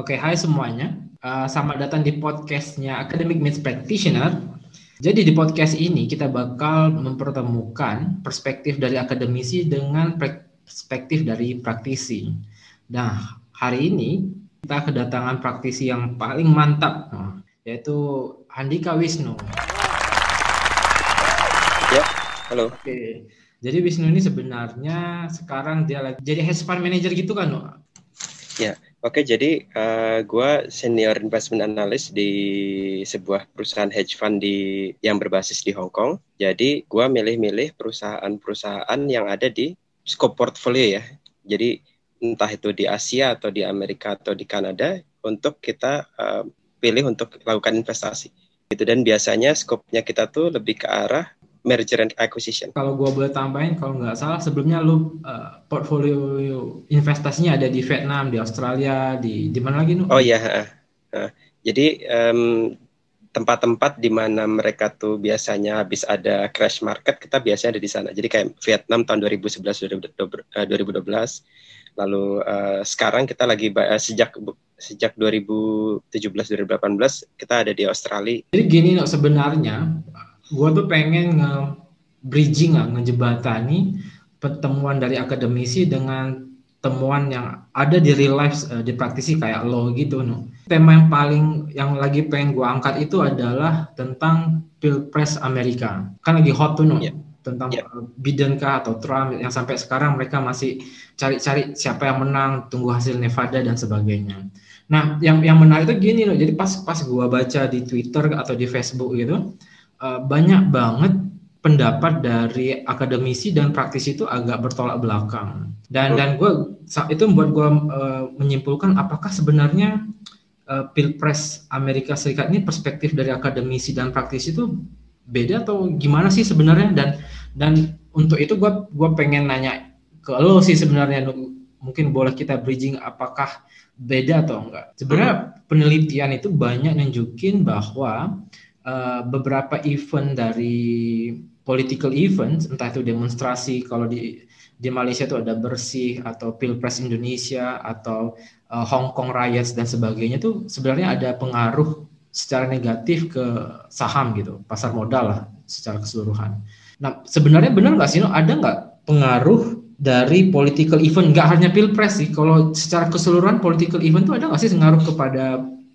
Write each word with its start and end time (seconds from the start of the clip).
Oke, 0.00 0.16
hai 0.16 0.32
semuanya. 0.32 0.96
Uh, 1.20 1.44
selamat 1.44 1.76
datang 1.84 2.00
di 2.00 2.16
podcastnya 2.16 3.04
Academic 3.04 3.36
Meets 3.36 3.60
Practitioner. 3.60 4.32
Jadi 4.96 5.28
di 5.28 5.36
podcast 5.36 5.76
ini 5.76 6.08
kita 6.08 6.24
bakal 6.24 6.88
mempertemukan 6.88 8.24
perspektif 8.24 8.80
dari 8.80 8.96
akademisi 8.96 9.68
dengan 9.68 10.16
perspektif 10.16 11.28
dari 11.28 11.52
praktisi. 11.60 12.32
Nah, 12.96 13.44
hari 13.52 13.92
ini 13.92 14.24
kita 14.64 14.88
kedatangan 14.88 15.36
praktisi 15.44 15.92
yang 15.92 16.16
paling 16.16 16.48
mantap, 16.48 17.12
yaitu 17.68 17.92
Handika 18.48 18.96
Wisnu. 18.96 19.36
Ya, 21.92 22.08
halo. 22.48 22.72
Oke. 22.72 23.28
Jadi 23.60 23.78
Wisnu 23.84 24.08
ini 24.08 24.24
sebenarnya 24.24 25.28
sekarang 25.28 25.84
dia 25.84 26.00
lagi 26.00 26.24
jadi 26.24 26.40
hedge 26.40 26.64
fund 26.64 26.80
manager 26.80 27.12
gitu 27.12 27.36
kan, 27.36 27.52
Oke, 29.00 29.24
jadi 29.24 29.64
uh, 29.72 29.80
eh, 29.80 30.18
gue 30.28 30.50
senior 30.68 31.16
investment 31.24 31.64
analyst 31.64 32.12
di 32.12 32.30
sebuah 33.00 33.48
perusahaan 33.56 33.88
hedge 33.88 34.12
fund 34.12 34.44
di 34.44 34.92
yang 35.00 35.16
berbasis 35.16 35.64
di 35.64 35.72
Hong 35.72 35.88
Kong. 35.88 36.20
Jadi 36.36 36.84
gue 36.84 37.04
milih-milih 37.08 37.80
perusahaan-perusahaan 37.80 39.00
yang 39.08 39.24
ada 39.24 39.48
di 39.48 39.72
scope 40.04 40.36
portfolio 40.36 41.00
ya. 41.00 41.02
Jadi 41.48 41.80
entah 42.20 42.52
itu 42.52 42.76
di 42.76 42.84
Asia 42.84 43.32
atau 43.32 43.48
di 43.48 43.64
Amerika 43.64 44.20
atau 44.20 44.36
di 44.36 44.44
Kanada 44.44 45.00
untuk 45.24 45.64
kita 45.64 46.04
uh, 46.20 46.44
pilih 46.76 47.08
untuk 47.08 47.40
lakukan 47.40 47.80
investasi. 47.80 48.28
Gitu 48.68 48.84
dan 48.84 49.00
biasanya 49.00 49.56
skopnya 49.56 50.04
kita 50.04 50.28
tuh 50.28 50.52
lebih 50.52 50.84
ke 50.84 50.86
arah 50.86 51.39
merger 51.62 52.00
and 52.00 52.12
acquisition. 52.16 52.72
Kalau 52.72 52.96
gua 52.96 53.12
boleh 53.12 53.32
tambahin, 53.32 53.76
kalau 53.76 54.00
nggak 54.00 54.16
salah 54.16 54.40
sebelumnya 54.40 54.80
lu 54.80 55.20
uh, 55.24 55.60
portfolio 55.68 56.80
investasinya 56.88 57.56
ada 57.56 57.68
di 57.68 57.80
Vietnam, 57.84 58.32
di 58.32 58.38
Australia, 58.40 59.16
di 59.20 59.52
di 59.52 59.60
mana 59.60 59.84
lagi 59.84 59.94
nu? 59.96 60.08
Oh 60.08 60.20
iya, 60.20 60.40
uh, 60.40 60.68
uh, 61.16 61.30
jadi 61.60 61.86
um, 62.08 62.72
tempat-tempat 63.30 64.02
di 64.02 64.10
mana 64.10 64.42
mereka 64.48 64.90
tuh 64.90 65.20
biasanya 65.20 65.84
habis 65.84 66.02
ada 66.02 66.50
crash 66.50 66.82
market, 66.82 67.22
kita 67.22 67.38
biasanya 67.38 67.78
ada 67.78 67.82
di 67.82 67.90
sana. 67.90 68.08
Jadi 68.10 68.26
kayak 68.26 68.58
Vietnam 68.58 69.06
tahun 69.06 69.22
2011 69.22 69.62
2012, 69.62 70.18
lalu 71.94 72.24
uh, 72.42 72.82
sekarang 72.82 73.30
kita 73.30 73.46
lagi 73.46 73.70
uh, 73.70 74.00
sejak 74.00 74.34
sejak 74.80 75.12
2017 75.14 76.08
2018 76.08 77.36
kita 77.36 77.54
ada 77.62 77.72
di 77.76 77.84
Australia. 77.84 78.40
Jadi 78.50 78.64
gini 78.66 78.90
no, 78.96 79.04
sebenarnya 79.04 80.00
gue 80.50 80.68
tuh 80.74 80.86
pengen 80.90 81.38
nge 81.40 81.54
bridging 82.20 82.76
nggak 82.76 82.88
ngejebatani 82.98 83.96
pertemuan 84.42 85.00
dari 85.00 85.16
akademisi 85.16 85.88
dengan 85.88 86.50
temuan 86.80 87.28
yang 87.28 87.68
ada 87.76 88.00
di 88.00 88.16
real 88.16 88.40
life 88.40 88.64
uh, 88.72 88.80
di 88.80 88.96
praktisi 88.96 89.36
kayak 89.36 89.68
lo 89.68 89.92
gitu 89.92 90.24
no. 90.24 90.48
Tema 90.64 90.96
yang 90.96 91.06
paling 91.12 91.44
yang 91.76 91.90
lagi 92.00 92.24
pengen 92.24 92.56
gue 92.56 92.64
angkat 92.64 93.04
itu 93.04 93.20
adalah 93.20 93.92
tentang 93.94 94.64
pilpres 94.80 95.36
Amerika. 95.44 96.08
Kan 96.24 96.40
lagi 96.40 96.50
hot 96.50 96.80
tuh 96.80 96.88
no. 96.88 96.96
Yeah. 96.98 97.16
Tentang 97.40 97.72
yeah. 97.72 97.88
Biden 98.20 98.60
kah 98.60 98.84
atau 98.84 99.00
Trump 99.00 99.32
yang 99.36 99.52
sampai 99.52 99.76
sekarang 99.76 100.16
mereka 100.16 100.40
masih 100.40 100.80
cari-cari 101.16 101.72
siapa 101.72 102.08
yang 102.08 102.20
menang, 102.20 102.68
tunggu 102.68 102.92
hasil 102.92 103.16
Nevada 103.16 103.60
dan 103.60 103.80
sebagainya. 103.80 104.48
Nah, 104.92 105.16
yang 105.24 105.40
yang 105.40 105.56
menarik 105.56 105.88
itu 105.88 106.12
gini 106.12 106.28
loh. 106.28 106.36
Jadi 106.36 106.52
pas 106.52 106.68
pas 106.84 107.00
gue 107.00 107.24
baca 107.28 107.62
di 107.68 107.80
Twitter 107.84 108.24
atau 108.36 108.52
di 108.52 108.66
Facebook 108.68 109.16
gitu, 109.16 109.56
uh, 110.00 110.20
banyak 110.24 110.72
banget 110.72 111.14
pendapat 111.60 112.24
dari 112.24 112.80
akademisi 112.88 113.52
dan 113.52 113.70
praktisi 113.70 114.16
itu 114.16 114.24
agak 114.24 114.64
bertolak 114.64 114.98
belakang. 114.98 115.76
Dan 115.90 116.16
dan 116.16 116.40
gue 116.40 116.80
itu 117.12 117.22
membuat 117.28 117.50
gue 117.52 117.68
uh, 117.92 118.24
menyimpulkan 118.38 118.96
apakah 118.96 119.28
sebenarnya 119.28 120.06
uh, 120.70 120.88
pilpres 120.96 121.68
Amerika 121.68 122.16
Serikat 122.16 122.48
ini 122.48 122.64
perspektif 122.64 123.12
dari 123.12 123.28
akademisi 123.28 123.92
dan 123.92 124.14
praktisi 124.14 124.56
itu 124.56 124.80
beda 125.28 125.66
atau 125.66 125.90
gimana 126.00 126.32
sih 126.32 126.46
sebenarnya? 126.46 126.94
Dan 126.96 127.08
dan 127.52 127.72
untuk 128.16 128.40
itu 128.40 128.56
gue 128.56 128.70
gue 128.88 129.08
pengen 129.18 129.50
nanya 129.50 129.92
ke 130.24 130.32
lo 130.32 130.64
sih 130.64 130.78
sebenarnya. 130.78 131.28
Mungkin 131.80 132.12
boleh 132.12 132.36
kita 132.36 132.60
bridging 132.60 133.00
apakah 133.00 133.64
beda 134.00 134.44
atau 134.46 134.64
enggak. 134.64 134.96
Sebenarnya 134.96 135.60
penelitian 135.68 136.32
itu 136.36 136.48
banyak 136.48 136.96
nunjukin 136.96 137.64
bahwa 137.66 138.40
uh, 138.84 139.22
beberapa 139.26 139.80
event 139.84 140.36
dari 140.36 140.78
political 141.64 142.10
events, 142.10 142.66
entah 142.66 142.88
itu 142.90 143.04
demonstrasi 143.04 143.84
kalau 143.86 144.08
di 144.08 144.42
di 144.80 144.88
Malaysia 144.88 145.28
itu 145.28 145.36
ada 145.36 145.52
bersih 145.52 146.24
atau 146.24 146.56
pilpres 146.56 147.04
Indonesia 147.04 147.84
atau 147.84 148.32
uh, 148.72 148.86
Hong 148.88 149.12
Kong 149.12 149.28
riots 149.28 149.76
dan 149.76 149.84
sebagainya 149.84 150.40
itu 150.40 150.64
sebenarnya 150.72 151.20
ada 151.20 151.36
pengaruh 151.36 152.08
secara 152.32 152.64
negatif 152.64 153.28
ke 153.28 153.44
saham 153.92 154.32
gitu, 154.38 154.64
pasar 154.64 154.96
modal 154.96 155.24
lah 155.28 155.40
secara 155.68 156.00
keseluruhan. 156.00 156.64
Nah 157.02 157.20
sebenarnya 157.28 157.74
benar 157.76 158.00
nggak 158.00 158.10
sih, 158.10 158.24
ada 158.24 158.52
nggak 158.56 158.78
pengaruh 159.04 159.84
dari 160.00 160.48
political 160.48 160.96
event, 161.04 161.36
nggak 161.36 161.48
hanya 161.52 161.68
pilpres 161.68 162.16
sih, 162.16 162.32
kalau 162.32 162.72
secara 162.72 163.12
keseluruhan 163.12 163.60
political 163.60 164.00
event 164.00 164.24
itu 164.24 164.32
ada 164.32 164.48
nggak 164.48 164.60
sih 164.64 164.72
pengaruh 164.72 165.02
kepada 165.04 165.44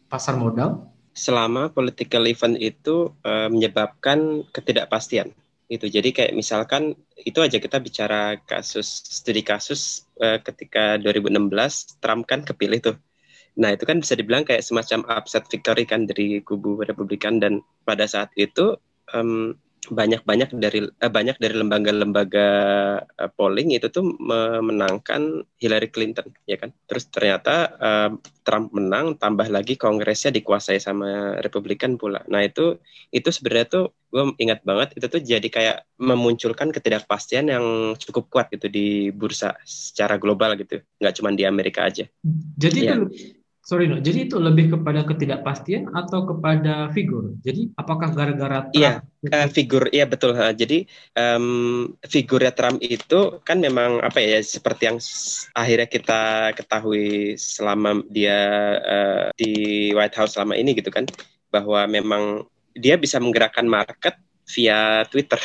pasar 0.06 0.38
modal? 0.38 0.94
Selama 1.16 1.72
political 1.72 2.28
event 2.28 2.60
itu 2.60 3.16
uh, 3.24 3.48
menyebabkan 3.48 4.44
ketidakpastian. 4.52 5.32
Itu 5.72 5.88
jadi 5.88 6.12
kayak 6.12 6.36
misalkan 6.36 6.94
itu 7.18 7.40
aja 7.42 7.58
kita 7.58 7.80
bicara 7.80 8.38
kasus 8.44 8.86
studi 9.08 9.42
kasus 9.42 10.06
uh, 10.20 10.38
ketika 10.44 11.00
2016 11.00 12.04
Trump 12.04 12.28
kan 12.28 12.44
kepilih 12.44 12.84
tuh. 12.84 12.98
Nah 13.56 13.72
itu 13.72 13.88
kan 13.88 14.04
bisa 14.04 14.20
dibilang 14.20 14.44
kayak 14.44 14.62
semacam 14.62 15.08
upset 15.16 15.48
victory 15.48 15.88
kan 15.88 16.04
dari 16.04 16.44
kubu 16.44 16.84
Republikan. 16.84 17.40
Dan 17.40 17.64
pada 17.88 18.06
saat 18.06 18.30
itu 18.36 18.76
um, 19.16 19.56
banyak-banyak 19.92 20.50
dari 20.58 20.86
eh, 20.86 21.12
banyak 21.12 21.38
dari 21.38 21.56
lembaga-lembaga 21.58 22.48
uh, 23.06 23.30
polling 23.34 23.74
itu 23.74 23.92
tuh 23.92 24.06
memenangkan 24.18 25.46
Hillary 25.58 25.90
Clinton 25.92 26.32
ya 26.50 26.58
kan? 26.58 26.74
Terus 26.86 27.10
ternyata 27.12 27.76
uh, 27.78 28.10
Trump 28.46 28.72
menang 28.74 29.18
tambah 29.18 29.50
lagi 29.50 29.76
kongresnya 29.76 30.34
dikuasai 30.34 30.80
sama 30.82 31.38
Republikan 31.42 31.98
pula. 31.98 32.22
Nah 32.30 32.46
itu 32.46 32.80
itu 33.10 33.30
sebenarnya 33.30 33.68
tuh 33.68 33.86
gue 34.16 34.32
ingat 34.40 34.64
banget 34.64 34.96
itu 34.96 35.06
tuh 35.12 35.20
jadi 35.20 35.48
kayak 35.52 35.78
memunculkan 36.00 36.72
ketidakpastian 36.72 37.52
yang 37.52 37.66
cukup 38.00 38.32
kuat 38.32 38.48
gitu 38.54 38.72
di 38.72 39.12
bursa 39.12 39.58
secara 39.68 40.16
global 40.16 40.56
gitu. 40.56 40.80
Nggak 41.02 41.14
cuma 41.20 41.36
di 41.36 41.44
Amerika 41.44 41.84
aja. 41.84 42.08
Jadi 42.56 42.80
ya. 42.86 42.96
itu 42.96 43.35
sorry 43.66 43.90
no, 43.90 43.98
jadi 43.98 44.30
itu 44.30 44.38
lebih 44.38 44.78
kepada 44.78 45.02
ketidakpastian 45.10 45.90
atau 45.90 46.30
kepada 46.30 46.94
figur. 46.94 47.34
Jadi 47.42 47.74
apakah 47.74 48.14
gara-gara 48.14 48.70
Iya, 48.78 49.02
uh, 49.34 49.48
figur, 49.50 49.90
iya 49.90 50.06
betul. 50.06 50.38
Uh, 50.38 50.54
jadi 50.54 50.86
um, 51.18 51.90
figurnya 52.06 52.54
Trump 52.54 52.78
itu 52.86 53.42
kan 53.42 53.58
memang 53.58 54.06
apa 54.06 54.22
ya 54.22 54.38
seperti 54.38 54.86
yang 54.86 54.98
akhirnya 55.58 55.90
kita 55.90 56.22
ketahui 56.54 57.34
selama 57.42 58.06
dia 58.14 58.40
uh, 58.86 59.26
di 59.34 59.90
White 59.98 60.16
House 60.22 60.38
selama 60.38 60.54
ini 60.54 60.78
gitu 60.78 60.94
kan, 60.94 61.10
bahwa 61.50 61.90
memang 61.90 62.46
dia 62.78 63.02
bisa 63.02 63.18
menggerakkan 63.18 63.66
market 63.66 64.14
via 64.46 65.04
Twitter. 65.10 65.42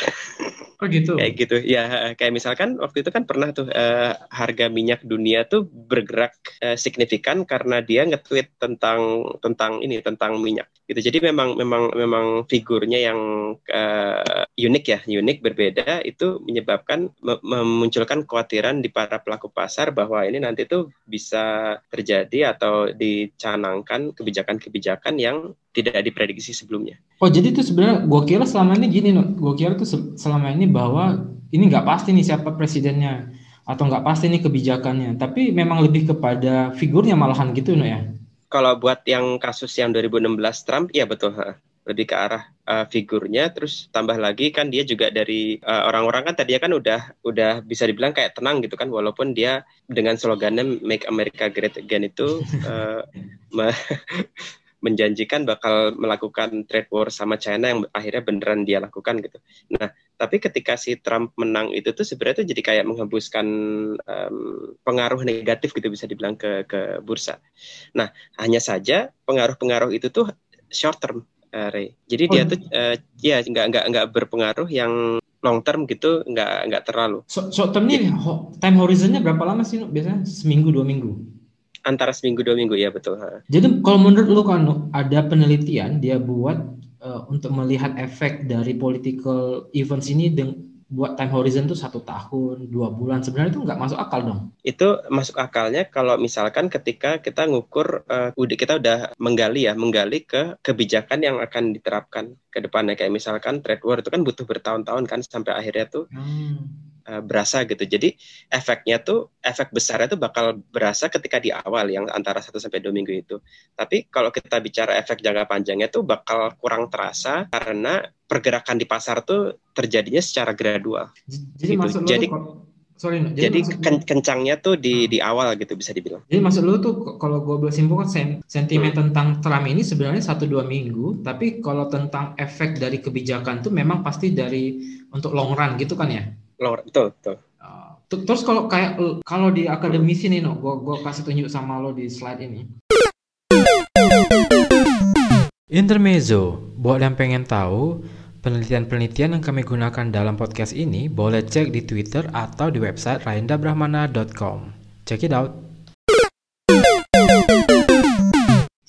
Oh 0.80 0.88
gitu. 0.88 1.20
kayak 1.20 1.32
gitu. 1.36 1.56
Ya, 1.60 2.16
kayak 2.16 2.32
misalkan 2.32 2.80
waktu 2.80 3.04
itu 3.04 3.12
kan 3.12 3.28
pernah 3.28 3.52
tuh 3.52 3.68
uh, 3.68 4.16
harga 4.32 4.72
minyak 4.72 5.04
dunia 5.04 5.44
tuh 5.44 5.68
bergerak 5.68 6.40
uh, 6.64 6.72
signifikan 6.72 7.44
karena 7.44 7.84
dia 7.84 8.08
nge-tweet 8.08 8.56
tentang 8.56 9.28
tentang 9.44 9.84
ini 9.84 10.00
tentang 10.00 10.40
minyak. 10.40 10.72
Gitu. 10.90 11.06
Jadi 11.06 11.18
memang 11.22 11.54
memang 11.54 11.94
memang 11.94 12.26
figurnya 12.50 12.98
yang 12.98 13.18
uh, 13.54 14.42
unik 14.58 14.84
ya, 14.90 14.98
unik 15.06 15.38
berbeda 15.38 16.02
itu 16.02 16.42
menyebabkan 16.42 17.14
memunculkan 17.22 18.26
kekhawatiran 18.26 18.82
di 18.82 18.90
para 18.90 19.22
pelaku 19.22 19.46
pasar 19.54 19.94
bahwa 19.94 20.26
ini 20.26 20.42
nanti 20.42 20.66
tuh 20.66 20.90
bisa 21.06 21.78
terjadi 21.94 22.58
atau 22.58 22.90
dicanangkan 22.90 24.18
kebijakan-kebijakan 24.18 25.14
yang 25.22 25.54
tidak 25.70 26.02
diprediksi 26.02 26.50
sebelumnya. 26.50 26.98
Oh 27.22 27.30
jadi 27.30 27.54
itu 27.54 27.62
sebenarnya 27.62 28.10
gue 28.10 28.22
kira 28.26 28.42
selama 28.42 28.74
ini 28.74 28.90
gini, 28.90 29.14
no. 29.14 29.22
gue 29.30 29.54
kira 29.54 29.78
tuh 29.78 29.86
selama 30.18 30.50
ini 30.50 30.66
bahwa 30.66 31.22
ini 31.54 31.70
nggak 31.70 31.86
pasti 31.86 32.10
nih 32.10 32.34
siapa 32.34 32.50
presidennya 32.58 33.30
atau 33.62 33.86
nggak 33.86 34.02
pasti 34.02 34.26
nih 34.26 34.42
kebijakannya, 34.42 35.14
tapi 35.22 35.54
memang 35.54 35.86
lebih 35.86 36.10
kepada 36.10 36.74
figurnya 36.74 37.14
malahan 37.14 37.54
gitu, 37.54 37.78
no 37.78 37.86
ya. 37.86 38.10
Kalau 38.50 38.74
buat 38.82 39.06
yang 39.06 39.38
kasus 39.38 39.70
yang 39.78 39.94
2016 39.94 40.66
Trump, 40.66 40.86
ya 40.90 41.06
betul, 41.06 41.38
ha. 41.38 41.54
lebih 41.86 42.10
ke 42.10 42.16
arah 42.18 42.50
uh, 42.66 42.82
figurnya, 42.90 43.54
terus 43.54 43.86
tambah 43.94 44.18
lagi 44.18 44.50
kan 44.50 44.68
dia 44.74 44.82
juga 44.82 45.08
dari 45.08 45.62
orang 45.62 45.78
eh, 45.78 45.84
orang-orang 45.86 46.22
kan 46.28 46.34
tadinya 46.34 46.60
kan 46.66 46.72
udah 46.74 47.00
udah 47.22 47.52
bisa 47.62 47.86
dibilang 47.86 48.10
kayak 48.10 48.34
tenang 48.34 48.58
gitu 48.60 48.74
kan, 48.74 48.90
walaupun 48.90 49.38
dia 49.38 49.62
dengan 49.86 50.18
slogannya 50.18 50.82
Make 50.82 51.06
America 51.06 51.46
Great 51.46 51.78
Again 51.78 52.10
itu 52.10 52.42
uh, 52.68 53.06
menjanjikan 54.80 55.44
bakal 55.44 55.92
melakukan 55.94 56.64
trade 56.64 56.88
war 56.88 57.12
sama 57.12 57.36
China 57.36 57.68
yang 57.68 57.80
akhirnya 57.92 58.22
beneran 58.24 58.64
dia 58.64 58.80
lakukan 58.80 59.20
gitu. 59.20 59.38
Nah, 59.76 59.92
tapi 60.16 60.40
ketika 60.40 60.80
si 60.80 60.96
Trump 60.96 61.36
menang 61.36 61.72
itu 61.76 61.92
tuh 61.92 62.04
sebenarnya 62.04 62.44
tuh 62.44 62.48
jadi 62.48 62.62
kayak 62.64 62.84
menghembuskan 62.88 63.46
um, 64.00 64.36
pengaruh 64.80 65.20
negatif 65.22 65.76
gitu 65.76 65.92
bisa 65.92 66.08
dibilang 66.08 66.34
ke 66.34 66.64
ke 66.64 67.04
bursa. 67.04 67.38
Nah, 67.92 68.08
hanya 68.40 68.58
saja 68.58 69.12
pengaruh-pengaruh 69.28 69.92
itu 69.92 70.08
tuh 70.08 70.32
short 70.72 70.96
term, 70.96 71.28
uh, 71.52 71.68
Ray. 71.68 71.92
Jadi 72.08 72.24
oh. 72.24 72.30
dia 72.32 72.42
tuh 72.48 72.58
uh, 72.72 72.94
ya 73.20 73.36
nggak 73.44 73.66
nggak 73.68 73.84
nggak 73.92 74.06
berpengaruh 74.16 74.68
yang 74.72 75.20
long 75.40 75.60
term 75.64 75.84
gitu 75.88 76.24
nggak 76.24 76.72
nggak 76.72 76.84
terlalu. 76.88 77.20
So, 77.28 77.52
short 77.52 77.76
term 77.76 77.88
ini 77.88 78.12
time 78.60 78.76
horizonnya 78.80 79.20
berapa 79.20 79.44
lama 79.44 79.60
sih? 79.60 79.80
Biasanya 79.84 80.24
seminggu 80.24 80.72
dua 80.72 80.84
minggu 80.88 81.39
antara 81.84 82.12
seminggu 82.14 82.44
dua 82.44 82.56
minggu 82.56 82.76
ya 82.76 82.92
betul. 82.92 83.18
Jadi 83.48 83.80
kalau 83.84 83.98
menurut 83.98 84.28
lu 84.28 84.42
kan 84.44 84.62
ada 84.92 85.18
penelitian 85.26 86.00
dia 86.00 86.20
buat 86.20 86.58
uh, 87.00 87.26
untuk 87.32 87.50
melihat 87.56 87.96
efek 87.96 88.46
dari 88.46 88.76
political 88.76 89.68
events 89.72 90.08
ini 90.12 90.30
dengan 90.30 90.70
buat 90.90 91.14
time 91.14 91.30
horizon 91.30 91.70
tuh 91.70 91.78
satu 91.78 92.02
tahun, 92.02 92.66
dua 92.66 92.90
bulan 92.90 93.22
sebenarnya 93.22 93.54
itu 93.54 93.62
nggak 93.62 93.78
masuk 93.78 93.98
akal 94.02 94.20
dong. 94.26 94.40
Itu 94.66 94.98
masuk 95.06 95.38
akalnya 95.38 95.86
kalau 95.86 96.18
misalkan 96.18 96.66
ketika 96.66 97.22
kita 97.22 97.46
ngukur, 97.46 98.02
uh, 98.10 98.34
udah 98.34 98.56
kita 98.58 98.82
udah 98.82 99.14
menggali 99.22 99.70
ya, 99.70 99.78
menggali 99.78 100.26
ke 100.26 100.58
kebijakan 100.58 101.22
yang 101.22 101.38
akan 101.38 101.78
diterapkan 101.78 102.34
ke 102.50 102.58
depannya 102.58 102.98
kayak 102.98 103.14
misalkan 103.14 103.62
trade 103.62 103.86
war 103.86 104.02
itu 104.02 104.10
kan 104.10 104.26
butuh 104.26 104.42
bertahun-tahun 104.42 105.06
kan 105.06 105.22
sampai 105.22 105.54
akhirnya 105.54 105.86
tuh 105.86 106.04
hmm 106.10 106.89
Eh, 107.00 107.22
berasa 107.24 107.64
gitu. 107.64 107.80
Jadi 107.80 108.12
efeknya 108.52 109.00
tuh 109.00 109.32
efek 109.40 109.72
besarnya 109.72 110.12
tuh 110.12 110.20
bakal 110.20 110.60
berasa 110.68 111.08
ketika 111.08 111.40
di 111.40 111.48
awal 111.48 111.88
yang 111.88 112.04
antara 112.12 112.44
satu 112.44 112.60
sampai 112.60 112.84
dua 112.84 112.92
minggu 112.92 113.12
itu. 113.16 113.40
Tapi 113.72 114.12
kalau 114.12 114.28
kita 114.28 114.60
bicara 114.60 115.00
efek 115.00 115.24
jangka 115.24 115.48
panjangnya 115.48 115.88
tuh 115.88 116.04
bakal 116.04 116.52
kurang 116.60 116.92
terasa 116.92 117.48
karena 117.48 118.04
pergerakan 118.04 118.76
di 118.76 118.84
pasar 118.84 119.24
tuh 119.24 119.72
terjadinya 119.72 120.20
secara 120.20 120.52
gradual. 120.52 121.08
Jadi 121.56 121.72
gitu. 121.72 121.80
maksud 121.80 122.00
jadi, 122.04 122.26
sorry, 123.00 123.24
jadi, 123.32 123.48
jadi 123.48 123.60
ken 123.80 123.96
kencangnya 124.04 124.60
tuh 124.60 124.76
di 124.76 125.08
hmm. 125.08 125.10
di 125.16 125.18
awal 125.24 125.56
gitu 125.56 125.72
bisa 125.80 125.96
dibilang. 125.96 126.20
Jadi 126.28 126.36
maksud 126.36 126.62
lu 126.68 126.84
tuh 126.84 127.16
kalau 127.16 127.40
gue 127.40 127.64
boleh 127.64 127.72
simpulkan 127.72 128.12
sen 128.12 128.28
sentimen 128.44 128.92
hmm. 128.92 129.00
tentang 129.08 129.40
Trump 129.40 129.64
ini 129.64 129.80
sebenarnya 129.80 130.20
satu 130.20 130.44
dua 130.44 130.68
minggu, 130.68 131.24
tapi 131.24 131.64
kalau 131.64 131.88
tentang 131.88 132.36
efek 132.36 132.76
dari 132.76 133.00
kebijakan 133.00 133.64
tuh 133.64 133.72
memang 133.72 134.04
pasti 134.04 134.36
dari 134.36 134.76
untuk 135.10 135.32
long 135.32 135.56
run 135.56 135.80
gitu 135.80 135.96
kan 135.96 136.12
ya? 136.12 136.28
Lower 136.60 136.84
betul 136.84 137.16
betul 137.16 137.36
uh, 137.64 137.96
terus 138.06 138.44
kalau 138.44 138.68
kayak 138.68 139.00
kalau 139.24 139.48
di 139.48 139.64
akademisi 139.64 140.28
nih 140.28 140.44
no 140.44 140.60
gue 140.60 140.74
gue 140.84 140.96
kasih 141.00 141.24
tunjuk 141.24 141.48
sama 141.48 141.80
lo 141.80 141.96
di 141.96 142.06
slide 142.06 142.44
ini 142.44 142.68
Intermezzo 145.70 146.60
buat 146.76 147.00
yang 147.00 147.16
pengen 147.16 147.48
tahu 147.48 148.04
Penelitian-penelitian 148.40 149.36
yang 149.36 149.44
kami 149.44 149.60
gunakan 149.68 150.08
dalam 150.08 150.32
podcast 150.32 150.72
ini 150.72 151.12
boleh 151.12 151.44
cek 151.44 151.76
di 151.76 151.84
Twitter 151.84 152.24
atau 152.32 152.72
di 152.72 152.80
website 152.80 153.20
raindabrahmana.com. 153.28 154.72
Check 155.04 155.28
it 155.28 155.36
out. 155.36 155.52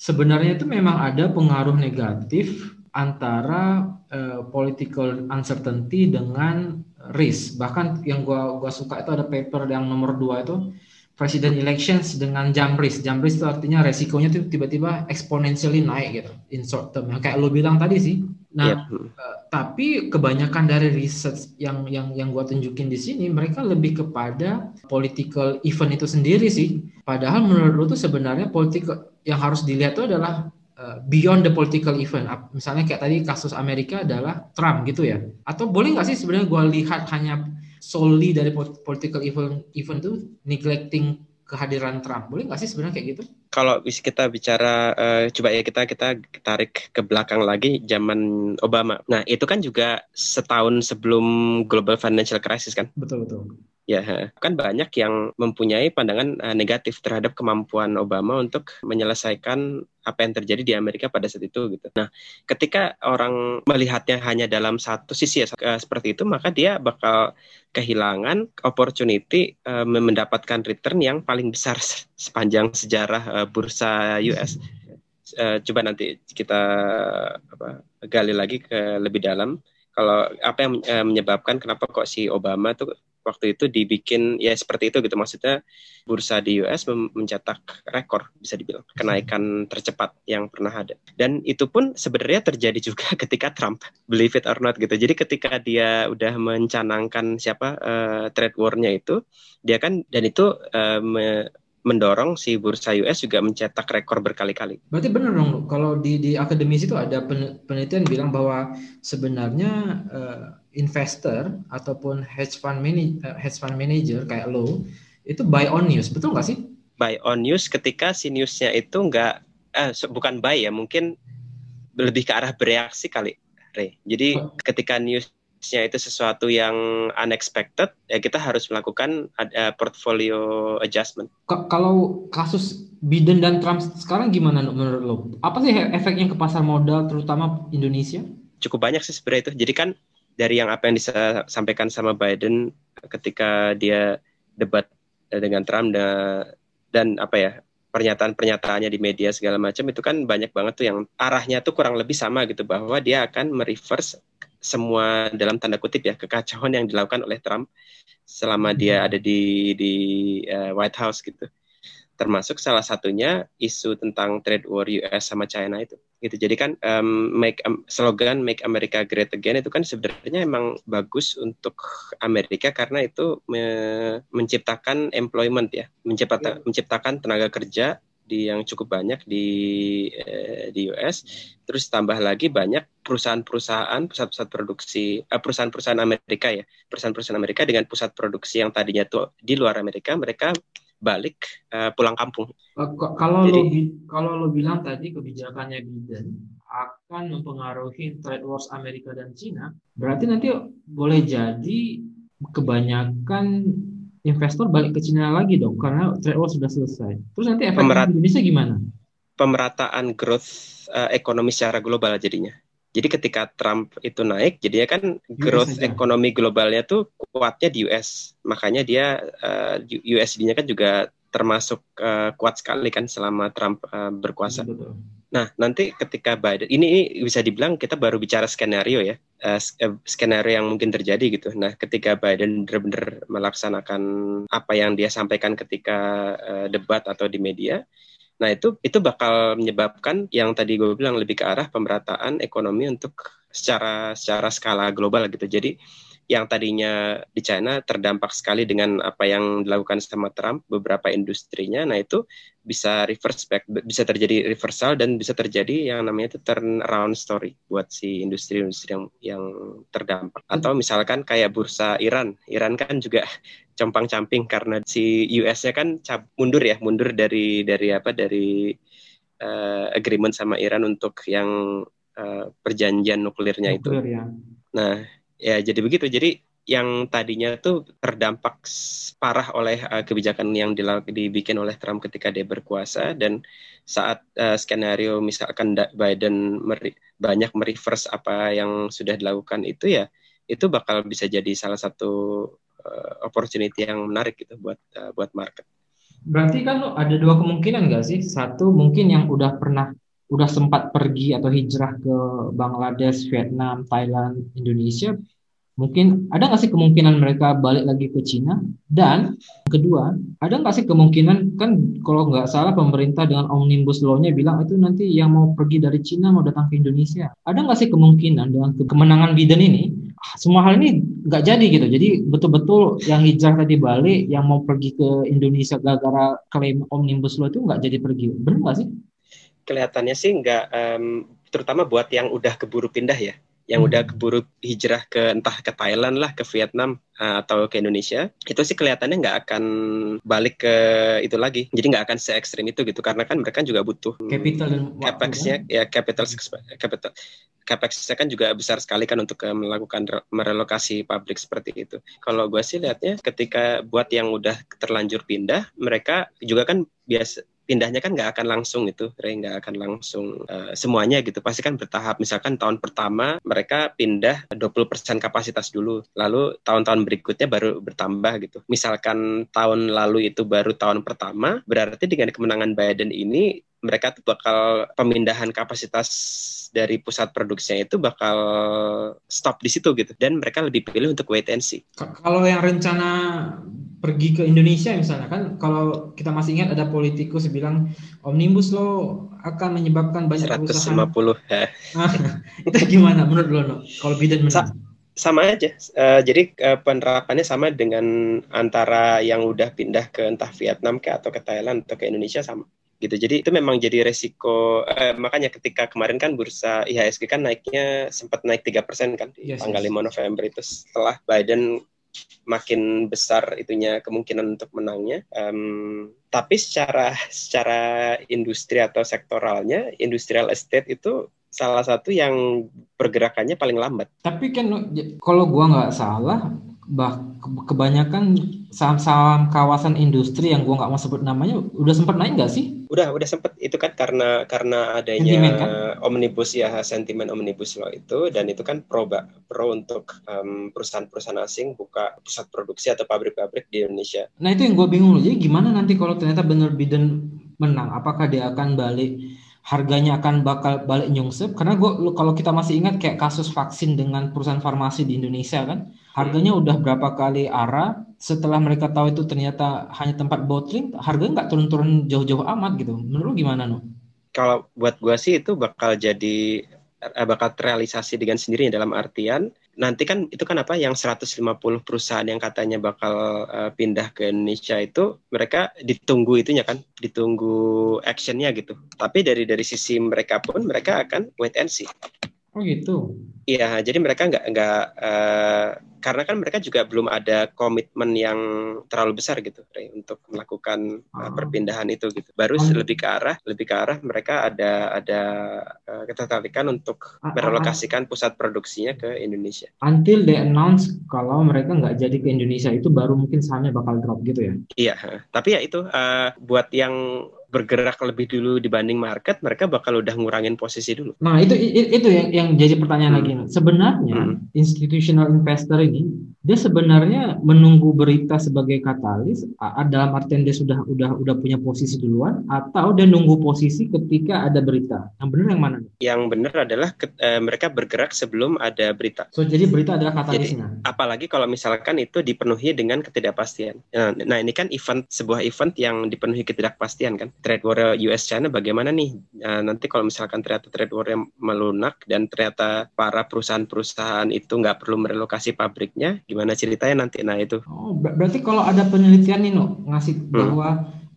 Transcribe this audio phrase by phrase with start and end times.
[0.00, 6.80] Sebenarnya itu memang ada pengaruh negatif antara uh, political uncertainty dengan
[7.10, 7.58] risk.
[7.58, 10.70] Bahkan yang gua gua suka itu ada paper yang nomor dua itu
[11.18, 13.02] president elections dengan jump risk.
[13.02, 17.10] Jump risk itu artinya resikonya tuh tiba-tiba exponentially naik gitu in short term.
[17.10, 18.16] Yang kayak lo bilang tadi sih.
[18.52, 18.84] Nah, yep.
[18.92, 24.70] uh, tapi kebanyakan dari research yang yang yang gua tunjukin di sini mereka lebih kepada
[24.92, 26.84] political event itu sendiri sih.
[27.02, 28.84] Padahal menurut lo tuh sebenarnya politik
[29.24, 30.51] yang harus dilihat itu adalah
[31.06, 32.28] beyond the political event.
[32.52, 35.18] Misalnya kayak tadi kasus Amerika adalah Trump gitu ya.
[35.46, 37.46] Atau boleh nggak sih sebenarnya gue lihat hanya
[37.82, 40.12] solely dari political event event itu
[40.46, 42.32] neglecting kehadiran Trump.
[42.32, 43.22] Boleh nggak sih sebenarnya kayak gitu?
[43.52, 46.08] Kalau kita bicara uh, coba ya kita kita
[46.40, 48.96] tarik ke belakang lagi zaman Obama.
[49.12, 51.24] Nah, itu kan juga setahun sebelum
[51.68, 52.88] global financial crisis kan?
[52.96, 53.60] Betul betul.
[53.82, 60.32] Ya, kan banyak yang mempunyai pandangan uh, negatif terhadap kemampuan Obama untuk menyelesaikan apa yang
[60.38, 61.90] terjadi di Amerika pada saat itu gitu.
[61.98, 62.06] Nah,
[62.46, 65.50] ketika orang melihatnya hanya dalam satu sisi ya
[65.82, 67.34] seperti itu, maka dia bakal
[67.74, 71.74] kehilangan opportunity uh, mendapatkan return yang paling besar
[72.14, 74.62] sepanjang sejarah uh, bursa US.
[75.34, 76.60] Uh, coba nanti kita
[77.34, 79.58] apa, gali lagi ke lebih dalam
[79.92, 80.72] kalau apa yang
[81.04, 85.16] menyebabkan kenapa kok si Obama tuh waktu itu dibikin ya seperti itu gitu.
[85.16, 85.62] Maksudnya
[86.02, 90.98] bursa di US mencetak rekor bisa dibilang kenaikan tercepat yang pernah ada.
[91.14, 94.92] Dan itu pun sebenarnya terjadi juga ketika Trump believe it or not gitu.
[94.92, 99.22] Jadi ketika dia udah mencanangkan siapa uh, trade war-nya itu
[99.62, 101.46] dia kan dan itu uh, me,
[101.82, 104.78] mendorong si bursa US juga mencetak rekor berkali-kali.
[104.86, 107.26] Berarti benar dong, kalau di di akademisi itu ada
[107.66, 109.72] penelitian bilang bahwa sebenarnya
[110.10, 110.44] uh,
[110.78, 114.86] investor ataupun hedge fund manager, eh, hedge fund manager kayak lo
[115.26, 116.58] itu buy on news, betul nggak sih?
[116.98, 119.42] Buy on news ketika si newsnya itu nggak,
[119.74, 121.18] eh, bukan buy ya, mungkin
[121.98, 123.36] lebih ke arah bereaksi kali,
[123.74, 123.98] Re.
[124.06, 124.54] Jadi oh.
[124.62, 125.02] ketika
[125.62, 126.74] newsnya itu sesuatu yang
[127.14, 131.30] unexpected, ya kita harus melakukan uh, portfolio adjustment.
[131.46, 135.16] K kalau kasus Biden dan Trump sekarang gimana menurut lo?
[135.38, 138.26] Apa sih efeknya ke pasar modal, terutama Indonesia?
[138.58, 139.52] Cukup banyak sih sebenarnya itu.
[139.62, 139.88] Jadi kan
[140.34, 142.74] dari yang apa yang disampaikan sama Biden
[143.06, 144.18] ketika dia
[144.58, 144.90] debat
[145.30, 146.10] dengan Trump dan,
[146.90, 147.52] dan apa ya
[147.92, 152.16] pernyataan-pernyataannya di media segala macam itu kan banyak banget tuh yang arahnya tuh kurang lebih
[152.16, 154.16] sama gitu bahwa dia akan mereverse
[154.62, 157.68] semua dalam tanda kutip ya kekacauan yang dilakukan oleh Trump
[158.24, 159.06] selama dia hmm.
[159.10, 159.40] ada di
[159.76, 159.94] di
[160.48, 161.44] uh, White House gitu
[162.16, 166.38] termasuk salah satunya isu tentang trade war US sama China itu gitu.
[166.38, 171.34] Jadi kan um, make um, slogan make America great again itu kan sebenarnya emang bagus
[171.34, 171.74] untuk
[172.22, 173.64] Amerika karena itu me
[174.30, 175.90] menciptakan employment ya.
[176.06, 176.62] Mencipta yeah.
[176.62, 179.46] menciptakan tenaga kerja di yang cukup banyak di
[180.14, 181.26] eh, di US
[181.66, 186.62] terus tambah lagi banyak perusahaan-perusahaan pusat-pusat produksi eh, perusahaan-perusahaan Amerika ya.
[186.86, 190.54] Perusahaan-perusahaan Amerika dengan pusat produksi yang tadinya tuh di luar Amerika mereka
[191.02, 192.54] balik uh, pulang kampung.
[192.78, 196.38] Uh, kalau Jadi, lo kalau lo bilang tadi kebijakannya Biden
[196.70, 200.48] akan mempengaruhi trade wars Amerika dan Cina, berarti nanti
[200.86, 202.00] boleh jadi
[202.40, 203.66] kebanyakan
[204.22, 207.18] investor balik ke Cina lagi dong karena trade war sudah selesai.
[207.34, 208.74] Terus nanti efek Pemerat Indonesia gimana?
[209.34, 212.54] Pemerataan growth uh, ekonomi secara global jadinya.
[212.92, 218.36] Jadi ketika Trump itu naik, jadinya kan growth ekonomi globalnya tuh kuatnya di US.
[218.44, 224.12] Makanya dia uh, eh, USD-nya kan juga termasuk uh, kuat sekali kan selama Trump uh,
[224.12, 224.68] berkuasa.
[224.68, 225.00] Betul.
[225.32, 229.16] Nah, nanti ketika Biden ini, ini bisa dibilang kita baru bicara skenario ya,
[229.48, 229.56] uh,
[230.04, 231.48] skenario yang mungkin terjadi gitu.
[231.56, 234.02] Nah, ketika Biden benar-benar melaksanakan
[234.52, 235.98] apa yang dia sampaikan ketika
[236.36, 237.80] uh, debat atau di media,
[238.40, 243.12] Nah itu itu bakal menyebabkan yang tadi gue bilang lebih ke arah pemerataan ekonomi untuk
[243.52, 245.44] secara secara skala global gitu.
[245.44, 245.76] Jadi
[246.32, 252.00] yang tadinya di China terdampak sekali dengan apa yang dilakukan sama Trump beberapa industrinya nah
[252.00, 252.24] itu
[252.64, 257.52] bisa reverse back bisa terjadi reversal dan bisa terjadi yang namanya itu turn around story
[257.68, 259.44] buat si industri-industri yang yang
[259.92, 263.28] terdampak atau misalkan kayak bursa Iran Iran kan juga
[263.78, 266.00] compang-camping karena si US-nya kan
[266.40, 268.72] mundur ya mundur dari dari apa dari
[269.42, 271.82] uh, agreement sama Iran untuk yang
[272.16, 274.14] uh, perjanjian nuklirnya Nuklir, itu.
[274.14, 274.24] Ya.
[274.72, 274.94] Nah,
[275.42, 278.62] ya jadi begitu jadi yang tadinya tuh terdampak
[279.18, 280.78] parah oleh uh, kebijakan yang
[281.10, 283.42] dibikin oleh Trump ketika dia berkuasa dan
[283.82, 290.06] saat uh, skenario misalkan Biden meri banyak mereverse apa yang sudah dilakukan itu ya
[290.46, 292.10] itu bakal bisa jadi salah satu
[292.82, 295.66] uh, opportunity yang menarik gitu buat uh, buat market.
[296.22, 298.22] Berarti kan ada dua kemungkinan nggak sih?
[298.22, 299.90] Satu mungkin yang udah pernah
[300.32, 302.16] udah sempat pergi atau hijrah ke
[302.56, 305.12] Bangladesh, Vietnam, Thailand, Indonesia
[305.72, 308.60] Mungkin ada nggak sih kemungkinan mereka balik lagi ke Cina?
[308.92, 309.40] Dan
[309.72, 310.12] kedua,
[310.44, 315.08] ada nggak sih kemungkinan kan kalau nggak salah pemerintah dengan omnibus law-nya bilang itu nanti
[315.08, 317.32] yang mau pergi dari Cina mau datang ke Indonesia.
[317.48, 319.82] Ada nggak sih kemungkinan dengan kemenangan Biden ini
[320.36, 321.86] semua hal ini nggak jadi gitu.
[321.88, 327.48] Jadi betul-betul yang hijrah tadi balik, yang mau pergi ke Indonesia gara-gara klaim omnibus law
[327.48, 328.28] itu nggak jadi pergi.
[328.28, 328.88] Benar nggak sih?
[329.62, 333.34] Kelihatannya sih nggak, um, terutama buat yang udah keburu pindah ya
[333.70, 333.88] yang hmm.
[333.88, 338.60] udah keburu hijrah ke entah ke Thailand lah ke Vietnam uh, atau ke Indonesia itu
[338.66, 339.64] sih kelihatannya nggak akan
[340.26, 340.74] balik ke
[341.22, 344.68] itu lagi jadi nggak akan se ekstrim itu gitu karena kan mereka juga butuh capital
[344.68, 345.70] dan capexnya kan?
[345.70, 346.26] ya capital
[346.76, 347.10] capital
[347.62, 352.62] capexnya kan juga besar sekali kan untuk uh, melakukan merelokasi pabrik seperti itu kalau gue
[352.66, 358.38] sih lihatnya ketika buat yang udah terlanjur pindah mereka juga kan biasa pindahnya kan nggak
[358.38, 361.38] akan langsung itu, Ray nggak akan langsung uh, semuanya gitu.
[361.40, 362.18] Pasti kan bertahap.
[362.18, 368.58] Misalkan tahun pertama mereka pindah 20% kapasitas dulu, lalu tahun-tahun berikutnya baru bertambah gitu.
[368.66, 374.86] Misalkan tahun lalu itu baru tahun pertama, berarti dengan kemenangan Biden ini mereka tuh bakal
[374.94, 376.08] pemindahan kapasitas
[376.72, 378.38] dari pusat produksinya itu bakal
[379.28, 381.84] stop di situ gitu dan mereka lebih pilih untuk wait and see.
[381.98, 383.10] Kalau yang rencana
[384.02, 387.94] pergi ke Indonesia misalnya kan kalau kita masih ingat ada politikus bilang
[388.26, 390.98] omnibus law akan menyebabkan banyak 150
[391.46, 391.70] ya.
[392.66, 393.76] itu gimana menurut lo no?
[394.02, 394.74] Kalau Biden menang?
[394.74, 394.74] Sa
[395.12, 395.70] sama aja.
[395.92, 401.28] Uh, jadi uh, penerapannya sama dengan antara yang udah pindah ke entah Vietnam ke atau
[401.28, 402.64] ke Thailand atau ke Indonesia sama
[403.02, 403.18] gitu.
[403.18, 408.46] Jadi itu memang jadi resiko eh, makanya ketika kemarin kan bursa IHSG kan naiknya sempat
[408.46, 409.90] naik tiga persen kan di yes, tanggal yes.
[409.90, 411.82] 5 November itu setelah Biden
[412.44, 415.22] makin besar itunya kemungkinan untuk menangnya.
[415.30, 422.66] Um, tapi secara secara industri atau sektoralnya, industrial estate itu salah satu yang
[422.96, 424.08] pergerakannya paling lambat.
[424.24, 424.72] Tapi kan
[425.20, 426.50] kalau gua nggak salah,
[426.88, 427.20] bah
[427.68, 428.34] kebanyakan
[428.72, 432.81] saham-saham kawasan industri yang gua nggak mau sebut namanya udah sempat naik nggak sih?
[432.92, 435.70] Udah udah sempat itu kan karena karena adanya sentimen, kan?
[436.04, 439.08] omnibus ya sentimen omnibus law itu dan itu kan pro
[439.48, 444.28] pro untuk um, perusahaan-perusahaan asing buka pusat produksi atau pabrik-pabrik di Indonesia.
[444.44, 448.52] Nah itu yang gue bingung jadi gimana nanti kalau ternyata benar Biden menang apakah dia
[448.52, 449.16] akan balik
[449.62, 451.54] harganya akan bakal balik nyungsep.
[451.54, 455.94] Karena gua kalau kita masih ingat kayak kasus vaksin dengan perusahaan farmasi di Indonesia kan
[456.18, 458.02] harganya udah berapa kali arah.
[458.22, 462.94] Setelah mereka tahu itu ternyata hanya tempat bottling harganya nggak turun-turun jauh-jauh amat gitu.
[462.98, 463.82] Menurut gimana nu?
[464.34, 466.66] Kalau buat gua sih itu bakal jadi
[467.02, 471.32] eh, bakal terrealisasi dengan sendirinya dalam artian nanti kan itu kan apa yang 150
[471.86, 478.52] perusahaan yang katanya bakal uh, pindah ke Indonesia itu mereka ditunggu itunya kan ditunggu actionnya
[478.52, 478.76] gitu.
[478.96, 481.88] Tapi dari dari sisi mereka pun mereka akan wait and see
[482.52, 483.16] Oh gitu.
[483.42, 485.68] Iya, jadi mereka nggak nggak uh,
[486.02, 488.38] karena kan mereka juga belum ada komitmen yang
[488.86, 492.30] terlalu besar gitu Ray, untuk melakukan uh, perpindahan itu gitu.
[492.38, 492.70] Baru oh.
[492.74, 495.22] lebih ke arah lebih ke arah mereka ada ada
[495.86, 499.70] uh, ketertarikan untuk merelokasikan pusat produksinya ke Indonesia.
[499.82, 504.22] Until they announce kalau mereka nggak jadi ke Indonesia itu baru mungkin sahamnya bakal drop
[504.22, 504.54] gitu ya.
[504.78, 504.96] Iya,
[505.34, 510.56] tapi ya itu uh, buat yang bergerak lebih dulu dibanding market, mereka bakal udah ngurangin
[510.56, 511.12] posisi dulu.
[511.20, 513.20] Nah itu itu yang yang jadi pertanyaan hmm.
[513.20, 513.32] lagi.
[513.52, 514.56] Sebenarnya hmm.
[514.56, 519.46] institutional investor ini dia sebenarnya menunggu berita sebagai katalis
[519.86, 524.58] dalam artian dia sudah udah udah punya posisi duluan atau dia nunggu posisi ketika ada
[524.58, 529.30] berita yang benar yang mana yang benar adalah ke, e, mereka bergerak sebelum ada berita
[529.30, 534.42] so jadi berita adalah katalisnya jadi, apalagi kalau misalkan itu dipenuhi dengan ketidakpastian nah, nah
[534.42, 539.18] ini kan event sebuah event yang dipenuhi ketidakpastian kan trade war US China bagaimana nih?
[539.42, 544.80] Nah, nanti kalau misalkan ternyata trade war yang melunak dan ternyata para perusahaan-perusahaan itu nggak
[544.80, 547.20] perlu merelokasi pabriknya gimana ceritanya nanti?
[547.26, 547.58] Nah itu.
[547.66, 550.30] Oh ber berarti kalau ada penelitian nih no ngasih hmm.
[550.30, 550.68] bahwa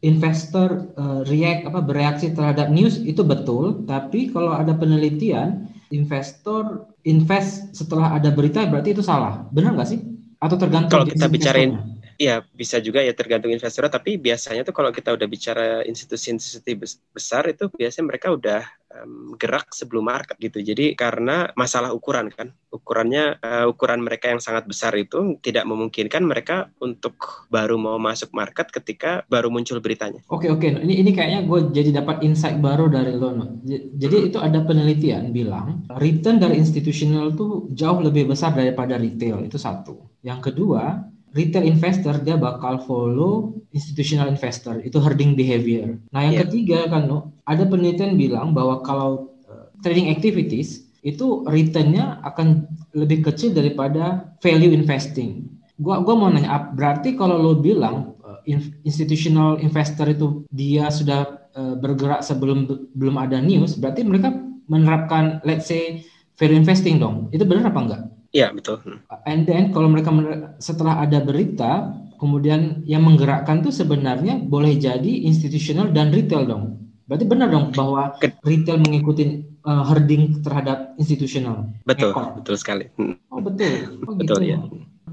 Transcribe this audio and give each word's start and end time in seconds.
investor 0.01 0.91
uh, 0.97 1.21
react 1.29 1.69
apa 1.69 1.79
bereaksi 1.85 2.33
terhadap 2.33 2.69
news 2.69 3.01
itu 3.01 3.25
betul 3.25 3.85
tapi 3.87 4.29
kalau 4.29 4.53
ada 4.53 4.77
penelitian 4.77 5.69
investor 5.93 6.89
invest 7.05 7.73
setelah 7.77 8.17
ada 8.17 8.33
berita 8.33 8.65
berarti 8.65 8.97
itu 8.97 9.05
salah. 9.05 9.45
Benar 9.53 9.77
nggak 9.77 9.89
sih? 9.89 10.01
Atau 10.41 10.59
tergantung 10.59 10.91
kalau 10.91 11.07
kita 11.07 11.31
bicarain 11.31 11.94
Iya, 12.15 12.47
bisa 12.55 12.79
juga 12.79 13.03
ya 13.03 13.11
tergantung 13.11 13.51
investor, 13.51 13.91
tapi 13.91 14.15
biasanya 14.15 14.63
tuh 14.63 14.71
kalau 14.71 14.91
kita 14.95 15.11
udah 15.11 15.27
bicara 15.27 15.83
institusi-institusi 15.83 17.03
besar 17.11 17.43
itu 17.51 17.67
biasanya 17.67 18.05
mereka 18.07 18.31
udah 18.31 18.63
um, 19.03 19.35
gerak 19.35 19.67
sebelum 19.75 20.07
market 20.07 20.39
gitu. 20.39 20.63
Jadi 20.63 20.95
karena 20.95 21.51
masalah 21.59 21.91
ukuran 21.91 22.31
kan, 22.31 22.55
ukurannya 22.71 23.35
uh, 23.43 23.65
ukuran 23.67 23.99
mereka 23.99 24.31
yang 24.31 24.39
sangat 24.39 24.63
besar 24.63 24.95
itu 24.95 25.35
tidak 25.43 25.67
memungkinkan 25.67 26.23
mereka 26.23 26.71
untuk 26.79 27.47
baru 27.51 27.75
mau 27.75 27.99
masuk 27.99 28.31
market 28.31 28.71
ketika 28.71 29.27
baru 29.27 29.51
muncul 29.51 29.83
beritanya. 29.83 30.23
Oke 30.31 30.47
oke, 30.47 30.71
ini 30.87 31.03
ini 31.03 31.11
kayaknya 31.11 31.43
gue 31.43 31.59
jadi 31.75 31.99
dapat 31.99 32.23
insight 32.23 32.63
baru 32.63 32.87
dari 32.87 33.11
lo. 33.11 33.59
Jadi 33.99 34.31
itu 34.31 34.39
ada 34.39 34.63
penelitian 34.63 35.35
bilang 35.35 35.83
return 35.99 36.39
dari 36.39 36.55
institutional 36.55 37.35
tuh 37.35 37.67
jauh 37.75 37.99
lebih 37.99 38.31
besar 38.31 38.55
daripada 38.55 38.95
retail 38.95 39.43
itu 39.43 39.59
satu. 39.59 40.15
Yang 40.23 40.51
kedua 40.51 41.11
retail 41.35 41.67
investor 41.67 42.15
dia 42.23 42.39
bakal 42.39 42.79
follow 42.87 43.59
institutional 43.75 44.31
investor 44.31 44.79
itu 44.79 44.95
herding 45.03 45.35
behavior. 45.35 45.99
Nah 46.15 46.23
yang 46.23 46.39
yeah. 46.39 46.43
ketiga 46.47 46.79
kan 46.87 47.11
ada 47.43 47.63
penelitian 47.67 48.15
bilang 48.15 48.55
bahwa 48.55 48.79
kalau 48.81 49.35
uh, 49.51 49.67
trading 49.83 50.07
activities 50.07 50.87
itu 51.05 51.43
returnnya 51.45 52.23
akan 52.25 52.65
lebih 52.95 53.21
kecil 53.21 53.53
daripada 53.53 54.33
value 54.39 54.71
investing. 54.71 55.45
Gua 55.75 55.99
gua 56.01 56.15
mau 56.15 56.31
nanya 56.31 56.71
berarti 56.71 57.19
kalau 57.19 57.35
lo 57.35 57.59
bilang 57.59 58.15
uh, 58.23 58.39
institutional 58.87 59.59
investor 59.59 60.07
itu 60.07 60.47
dia 60.49 60.87
sudah 60.87 61.51
uh, 61.53 61.75
bergerak 61.75 62.23
sebelum 62.23 62.87
belum 62.95 63.19
ada 63.19 63.43
news 63.43 63.75
berarti 63.75 64.07
mereka 64.07 64.31
menerapkan 64.71 65.43
let's 65.43 65.67
say 65.67 65.99
value 66.39 66.63
investing 66.63 66.95
dong. 66.95 67.27
Itu 67.35 67.43
benar 67.43 67.75
apa 67.75 67.79
enggak? 67.83 68.14
Iya 68.35 68.51
betul. 68.51 68.83
And 69.23 69.47
then 69.47 69.71
kalau 69.71 69.87
mereka 69.87 70.11
setelah 70.59 70.99
ada 70.99 71.23
berita, 71.23 71.95
kemudian 72.19 72.83
yang 72.83 73.07
menggerakkan 73.07 73.63
tuh 73.63 73.71
sebenarnya 73.71 74.43
boleh 74.43 74.75
jadi 74.75 75.23
institusional 75.23 75.95
dan 75.95 76.11
retail 76.11 76.43
dong. 76.43 76.83
Berarti 77.07 77.23
benar 77.23 77.47
dong 77.47 77.71
bahwa 77.71 78.17
retail 78.43 78.81
mengikuti 78.83 79.45
uh, 79.63 79.87
herding 79.87 80.43
terhadap 80.43 80.99
institusional. 80.99 81.71
Betul, 81.87 82.11
Ekor. 82.11 82.35
betul 82.43 82.55
sekali. 82.59 82.91
Hmm. 82.99 83.15
Oh 83.31 83.39
betul. 83.39 84.03
Oh, 84.03 84.17
betul 84.19 84.41
gitu. 84.43 84.51
ya. 84.51 84.59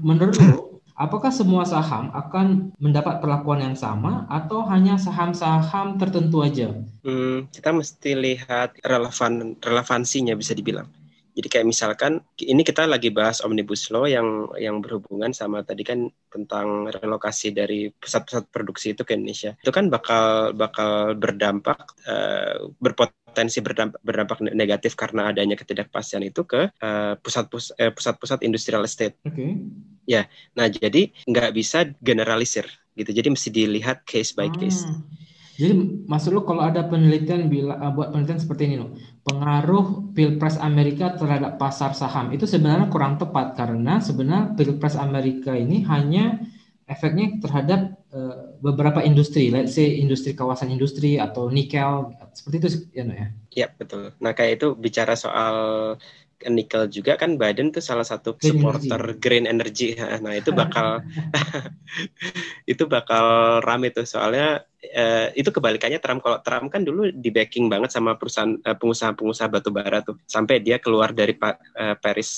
Menurut 0.03 0.35
lo, 0.41 0.83
apakah 0.99 1.29
semua 1.31 1.63
saham 1.63 2.11
akan 2.11 2.75
mendapat 2.81 3.21
perlakuan 3.23 3.61
yang 3.61 3.77
sama 3.77 4.25
atau 4.27 4.65
hanya 4.67 4.99
saham-saham 4.99 5.95
tertentu 6.01 6.43
aja? 6.43 6.75
Hmm, 7.05 7.47
kita 7.53 7.71
mesti 7.71 8.19
lihat 8.19 8.83
relevan 8.83 9.55
relevansinya 9.61 10.33
bisa 10.33 10.57
dibilang. 10.57 10.89
Jadi 11.33 11.47
kayak 11.49 11.67
misalkan 11.67 12.21
ini 12.37 12.61
kita 12.61 12.85
lagi 12.85 13.09
bahas 13.09 13.41
omnibus 13.41 13.89
law 13.89 14.05
yang 14.05 14.53
yang 14.57 14.77
berhubungan 14.79 15.33
sama 15.33 15.65
tadi 15.65 15.81
kan 15.81 16.05
tentang 16.29 16.89
relokasi 16.93 17.49
dari 17.49 17.89
pusat-pusat 17.89 18.53
produksi 18.53 18.93
itu 18.93 19.01
ke 19.01 19.17
Indonesia. 19.17 19.57
Itu 19.57 19.73
kan 19.73 19.89
bakal 19.89 20.53
bakal 20.53 21.17
berdampak 21.17 21.97
uh, 22.05 22.69
berpotensi 22.77 23.65
berdampak, 23.65 23.99
berdampak 24.05 24.37
negatif 24.53 24.93
karena 24.93 25.33
adanya 25.33 25.57
ketidakpastian 25.57 26.21
itu 26.21 26.45
ke 26.45 26.69
uh, 26.69 27.13
pusat 27.17 27.49
pus, 27.49 27.73
uh, 27.73 27.89
pusat-pusat 27.89 28.45
industrial 28.45 28.85
estate. 28.85 29.17
Oke. 29.25 29.33
Okay. 29.33 29.51
Ya, 30.03 30.27
nah 30.53 30.67
jadi 30.69 31.15
nggak 31.25 31.49
bisa 31.55 31.89
generalisir 31.97 32.69
gitu. 32.93 33.09
Jadi 33.09 33.27
mesti 33.33 33.49
dilihat 33.49 34.05
case 34.05 34.37
by 34.37 34.53
case. 34.53 34.85
Hmm. 34.85 35.01
Jadi 35.53 35.73
maksud 36.09 36.33
lu 36.33 36.41
kalau 36.41 36.65
ada 36.65 36.81
penelitian 36.89 37.45
bila 37.45 37.77
uh, 37.77 37.93
buat 37.93 38.09
penelitian 38.09 38.41
seperti 38.41 38.73
ini 38.73 38.75
loh, 38.81 38.97
pengaruh 39.21 40.13
Pilpres 40.17 40.57
Amerika 40.57 41.13
terhadap 41.13 41.61
pasar 41.61 41.93
saham 41.93 42.33
itu 42.33 42.49
sebenarnya 42.49 42.89
kurang 42.89 43.21
tepat 43.21 43.53
karena 43.53 44.01
sebenarnya 44.01 44.57
Pilpres 44.57 44.97
Amerika 44.97 45.53
ini 45.53 45.85
hanya 45.85 46.41
efeknya 46.89 47.37
terhadap 47.39 48.01
uh, 48.11 48.57
beberapa 48.59 49.05
industri, 49.05 49.53
let's 49.53 49.77
say 49.77 50.01
industri 50.01 50.33
kawasan 50.33 50.73
industri 50.73 51.21
atau 51.21 51.47
nikel 51.53 52.11
seperti 52.33 52.55
itu 52.57 52.69
ya 52.91 53.03
no 53.05 53.13
ya. 53.13 53.27
Iya 53.53 53.67
betul. 53.77 54.11
Nah 54.17 54.33
kayak 54.33 54.57
itu 54.57 54.67
bicara 54.73 55.13
soal 55.13 55.55
nikel 56.51 56.91
juga 56.91 57.15
kan 57.15 57.39
Biden 57.39 57.71
tuh 57.71 57.79
salah 57.79 58.03
satu 58.03 58.35
green 58.35 58.59
supporter 58.59 58.99
energy. 58.99 59.19
green 59.23 59.45
energy. 59.47 59.89
Nah, 59.95 60.33
itu 60.35 60.51
bakal 60.51 60.99
itu 62.71 62.83
bakal 62.87 63.59
rame 63.63 63.95
tuh 63.95 64.03
soalnya 64.03 64.63
uh, 64.91 65.27
itu 65.33 65.49
kebalikannya 65.49 66.03
Trump 66.03 66.19
kalau 66.19 66.39
Trump 66.43 66.67
kan 66.67 66.83
dulu 66.83 67.07
di 67.13 67.29
backing 67.31 67.71
banget 67.71 67.95
sama 67.95 68.19
perusahaan 68.19 68.59
uh, 68.67 68.75
pengusaha-pengusaha 68.75 69.47
batu 69.47 69.69
bara 69.71 70.03
tuh 70.03 70.19
sampai 70.27 70.59
dia 70.59 70.77
keluar 70.77 71.15
dari 71.15 71.35
uh, 71.39 71.95
Paris 71.99 72.31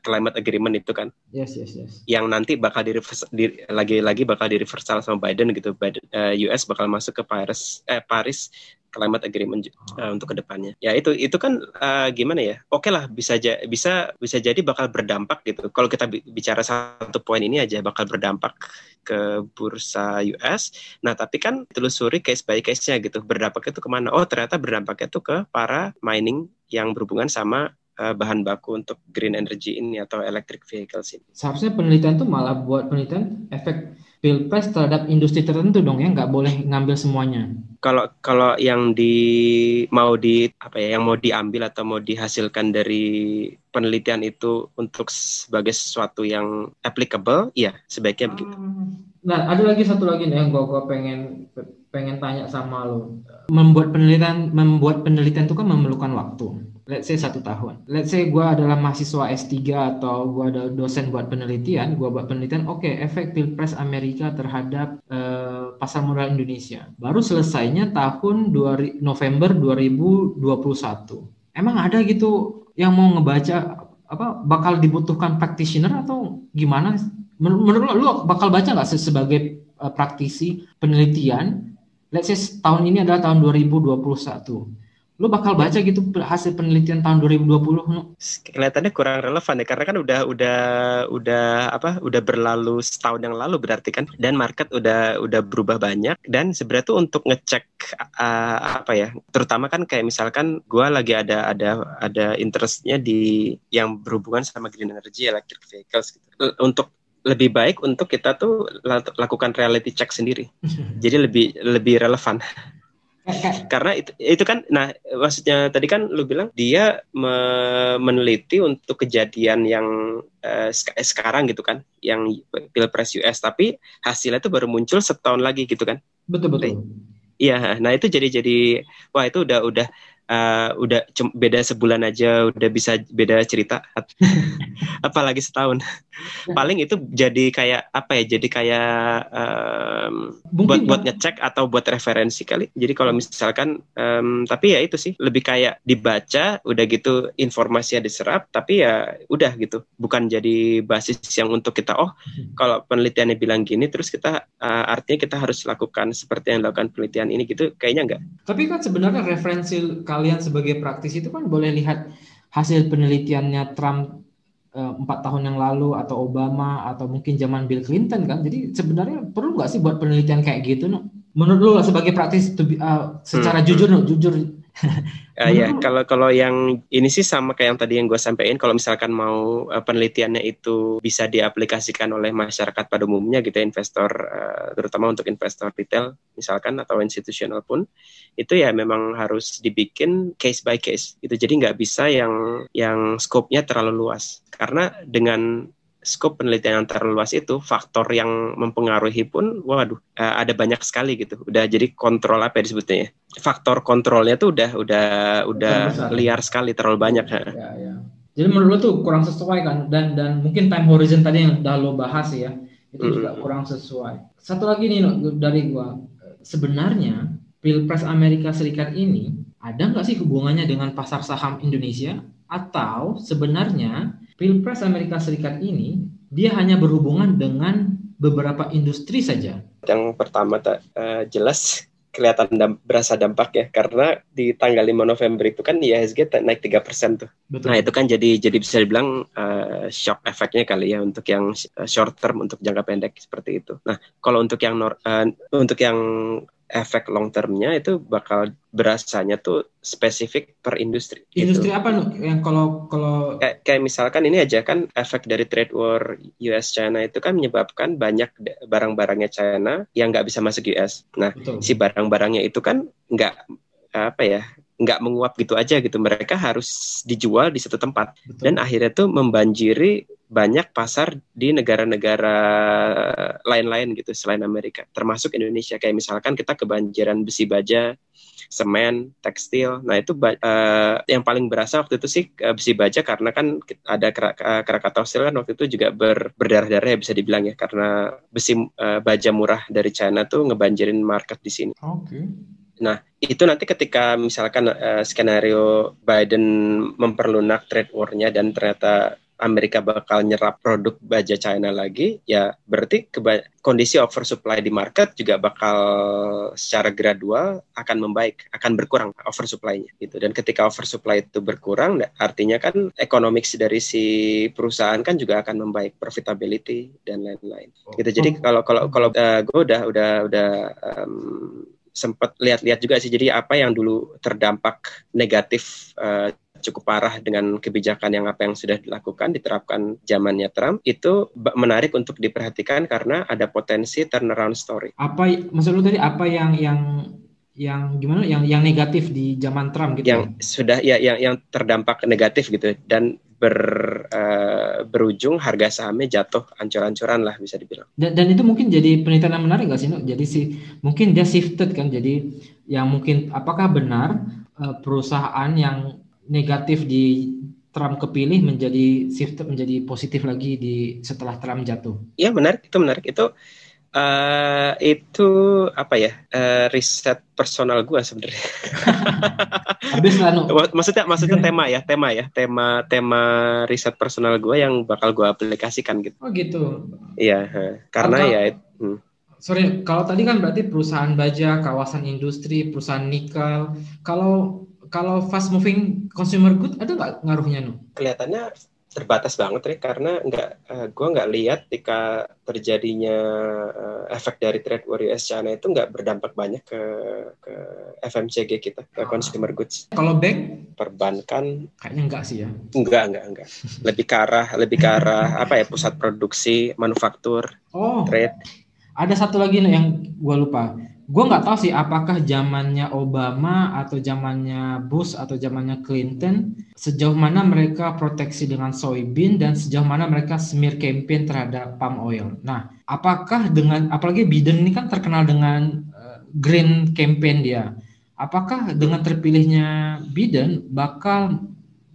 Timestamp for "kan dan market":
93.94-94.66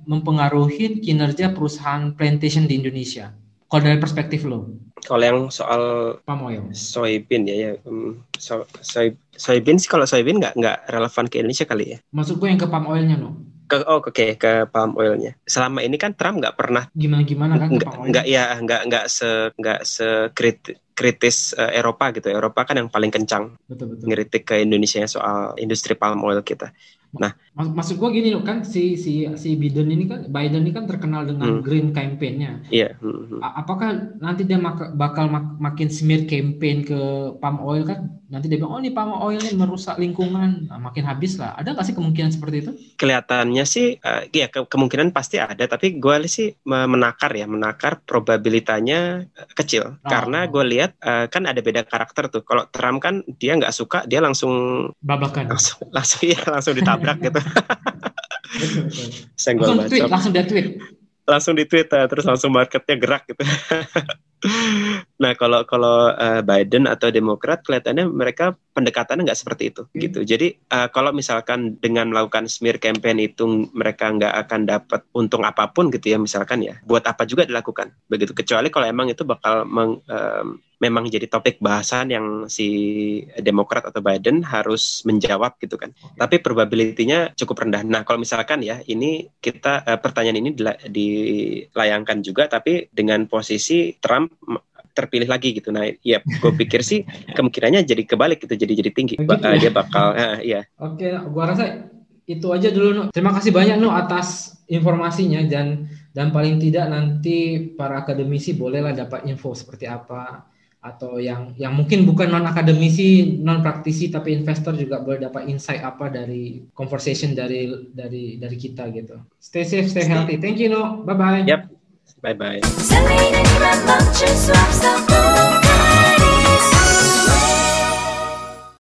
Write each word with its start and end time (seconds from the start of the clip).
mempengaruhi 0.06 1.02
kinerja 1.02 1.56
perusahaan 1.56 2.12
plantation 2.14 2.68
di 2.68 2.78
Indonesia? 2.78 3.39
Kalau 3.70 3.82
dari 3.86 4.02
perspektif 4.02 4.50
lo? 4.50 4.66
Kalau 5.06 5.22
yang 5.22 5.40
soal 5.54 5.82
palm 6.26 6.42
oil, 6.50 6.74
soybean 6.74 7.46
ya, 7.46 7.56
ya 7.56 7.72
um, 7.86 8.26
so, 8.36 8.66
soy, 8.82 9.16
soybean 9.38 9.78
sih 9.78 9.88
kalau 9.88 10.10
soybean 10.10 10.42
nggak 10.42 10.58
nggak 10.58 10.78
relevan 10.90 11.26
ke 11.30 11.40
Indonesia 11.40 11.70
kali 11.70 11.96
ya. 11.96 11.98
Maksud 12.12 12.42
gue 12.42 12.50
yang 12.50 12.60
ke 12.60 12.68
palm 12.68 12.90
oilnya 12.90 13.16
no? 13.16 13.38
Ke, 13.70 13.86
oh 13.86 14.02
oke 14.02 14.10
okay, 14.10 14.36
ke 14.36 14.66
palm 14.74 14.98
oilnya. 14.98 15.38
Selama 15.46 15.86
ini 15.86 16.02
kan 16.02 16.18
Trump 16.18 16.42
nggak 16.42 16.58
pernah 16.58 16.90
gimana 16.98 17.22
gimana 17.22 17.54
kan 17.62 17.70
nggak 18.10 18.26
ya 18.26 18.58
nggak 18.58 18.82
nggak 18.90 19.06
se 19.06 19.54
nggak 19.54 19.80
se 19.86 20.34
kritis 21.00 21.56
uh, 21.56 21.72
Eropa 21.72 22.12
gitu. 22.12 22.28
Eropa 22.28 22.68
kan 22.68 22.76
yang 22.76 22.92
paling 22.92 23.08
kencang 23.08 23.56
betul, 23.72 23.96
betul. 23.96 24.06
ngeritik 24.12 24.44
ke 24.44 24.60
Indonesia 24.60 25.08
soal 25.08 25.56
industri 25.56 25.96
palm 25.96 26.20
oil 26.28 26.44
kita. 26.44 26.76
Nah, 27.10 27.34
Mak 27.58 27.74
maksud 27.74 27.98
gua 27.98 28.14
gini 28.14 28.30
loh 28.32 28.46
kan 28.46 28.62
si 28.62 28.94
si 28.94 29.26
si 29.34 29.58
Biden 29.58 29.90
ini 29.90 30.06
kan 30.06 30.30
Biden 30.30 30.62
ini 30.62 30.72
kan 30.72 30.86
terkenal 30.86 31.26
dengan 31.26 31.58
hmm. 31.58 31.66
green 31.66 31.90
campaign-nya. 31.90 32.70
Iya. 32.70 32.94
Yeah. 32.94 33.02
Hmm, 33.02 33.26
hmm. 33.26 33.40
Apakah 33.42 33.90
nanti 34.22 34.46
dia 34.46 34.62
mak 34.62 34.94
bakal 34.94 35.28
mak 35.28 35.58
makin 35.58 35.90
smear 35.90 36.30
campaign 36.30 36.86
ke 36.86 37.02
palm 37.42 37.60
oil 37.66 37.84
kan? 37.84 38.14
Nanti 38.30 38.46
dia 38.46 38.62
bilang 38.62 38.78
oh 38.78 38.80
ini 38.80 38.94
palm 38.94 39.12
oil 39.12 39.42
ini 39.42 39.58
merusak 39.58 39.98
lingkungan, 39.98 40.70
nah, 40.70 40.78
makin 40.78 41.04
habis 41.04 41.42
lah. 41.42 41.58
Ada 41.58 41.74
nggak 41.74 41.86
sih 41.90 41.96
kemungkinan 41.98 42.32
seperti 42.32 42.56
itu? 42.62 42.72
Kelihatannya 42.96 43.66
sih 43.66 43.98
uh, 43.98 44.30
ya 44.30 44.48
ke 44.54 44.70
kemungkinan 44.70 45.10
pasti 45.10 45.42
ada, 45.42 45.66
tapi 45.66 45.98
gue 45.98 46.16
sih 46.30 46.54
menakar 46.64 47.34
ya, 47.34 47.50
menakar 47.50 48.06
probabilitanya 48.06 49.26
eh, 49.26 49.50
kecil. 49.58 49.98
Oh. 49.98 50.08
Karena 50.08 50.46
gue 50.46 50.62
lihat 50.62 50.89
uh, 51.02 51.26
kan 51.30 51.44
ada 51.46 51.60
beda 51.62 51.86
karakter 51.86 52.28
tuh. 52.30 52.42
Kalau 52.44 52.66
Trump 52.70 53.00
kan 53.04 53.22
dia 53.38 53.56
nggak 53.56 53.74
suka, 53.74 54.06
dia 54.10 54.20
langsung 54.20 54.86
babakan. 55.02 55.54
Langsung 55.54 55.80
langsung 55.96 56.22
ya 56.26 56.40
langsung 56.48 56.74
ditabrak 56.76 57.18
gitu. 57.28 57.42
Senggol 59.38 59.78
langsung 59.78 59.90
tweet, 59.90 60.04
langsung 60.10 60.32
dia 60.34 60.46
tweet. 60.46 60.68
Langsung 61.30 61.54
di 61.54 61.66
tweet, 61.70 61.90
eh, 61.94 62.08
terus 62.10 62.26
langsung 62.26 62.50
marketnya 62.50 62.98
gerak 62.98 63.24
gitu. 63.30 63.46
nah 65.22 65.36
kalau 65.36 65.68
kalau 65.68 66.16
uh, 66.16 66.42
Biden 66.42 66.88
atau 66.88 67.12
Demokrat 67.12 67.62
kelihatannya 67.62 68.08
mereka 68.08 68.56
pendekatannya 68.80 69.28
nggak 69.28 69.40
seperti 69.40 69.64
itu 69.76 69.84
hmm. 69.84 70.00
gitu. 70.00 70.20
Jadi 70.24 70.48
uh, 70.72 70.88
kalau 70.88 71.12
misalkan 71.12 71.76
dengan 71.84 72.08
melakukan 72.10 72.48
smear 72.48 72.80
campaign 72.80 73.20
itu 73.20 73.68
mereka 73.76 74.08
nggak 74.08 74.34
akan 74.48 74.62
dapat 74.64 75.02
untung 75.12 75.44
apa 75.44 75.68
pun 75.76 75.92
gitu 75.92 76.16
ya 76.16 76.18
misalkan 76.18 76.64
ya, 76.64 76.80
buat 76.88 77.04
apa 77.04 77.28
juga 77.28 77.44
dilakukan 77.44 77.92
begitu. 78.08 78.32
Kecuali 78.32 78.72
kalau 78.72 78.88
emang 78.88 79.12
itu 79.12 79.28
bakal 79.28 79.68
meng, 79.68 80.00
um, 80.08 80.48
memang 80.80 81.12
jadi 81.12 81.28
topik 81.28 81.60
bahasan 81.60 82.10
yang 82.10 82.26
si 82.48 82.68
Demokrat 83.36 83.84
atau 83.92 84.00
Biden 84.00 84.48
harus 84.48 85.04
menjawab 85.04 85.60
gitu 85.60 85.76
kan. 85.76 85.92
Okay. 85.92 86.16
Tapi 86.16 86.36
probability-nya 86.40 87.36
cukup 87.36 87.68
rendah. 87.68 87.84
Nah, 87.84 88.08
kalau 88.08 88.24
misalkan 88.24 88.64
ya 88.64 88.80
ini 88.88 89.28
kita 89.44 89.84
uh, 89.84 90.00
pertanyaan 90.00 90.40
ini 90.40 90.50
dilayangkan 90.88 92.24
juga 92.24 92.48
tapi 92.48 92.88
dengan 92.96 93.28
posisi 93.28 94.00
Trump 94.00 94.32
terpilih 94.94 95.30
lagi 95.30 95.56
gitu. 95.56 95.70
Nah, 95.70 95.88
ya 96.02 96.22
gue 96.24 96.52
pikir 96.56 96.82
sih 96.82 97.06
kemungkinannya 97.34 97.86
jadi 97.86 98.04
kebalik 98.06 98.44
gitu, 98.44 98.56
jadi 98.56 98.74
jadi 98.86 98.92
tinggi. 98.92 99.16
Ba 99.22 99.38
uh, 99.38 99.56
dia 99.58 99.72
bakal, 99.72 100.16
uh, 100.16 100.38
ya. 100.56 100.66
Oke, 100.82 101.10
gua 101.30 101.54
rasa 101.54 101.90
itu 102.30 102.48
aja 102.54 102.70
dulu. 102.70 102.90
No. 102.94 103.04
Terima 103.10 103.34
kasih 103.34 103.50
banyak 103.50 103.82
no 103.82 103.90
atas 103.94 104.60
informasinya 104.70 105.42
dan 105.50 105.90
dan 106.14 106.30
paling 106.30 106.62
tidak 106.62 106.90
nanti 106.94 107.70
para 107.74 108.06
akademisi 108.06 108.54
bolehlah 108.54 108.94
dapat 108.94 109.26
info 109.26 109.58
seperti 109.58 109.90
apa 109.90 110.46
atau 110.80 111.20
yang 111.20 111.52
yang 111.60 111.76
mungkin 111.76 112.08
bukan 112.08 112.32
non 112.32 112.48
akademisi 112.48 113.36
non 113.44 113.60
praktisi 113.60 114.08
tapi 114.08 114.32
investor 114.32 114.80
juga 114.80 115.04
boleh 115.04 115.28
dapat 115.28 115.52
insight 115.52 115.84
apa 115.84 116.08
dari 116.08 116.72
conversation 116.72 117.36
dari 117.36 117.68
dari 117.92 118.40
dari 118.40 118.56
kita 118.56 118.88
gitu 118.96 119.20
stay 119.44 119.68
safe 119.68 119.92
stay 119.92 120.08
healthy 120.08 120.40
thank 120.40 120.56
you 120.56 120.72
no 120.72 121.04
bye 121.04 121.20
bye 121.20 121.44
yep 121.44 121.68
bye 122.22 122.34
bye 122.34 122.60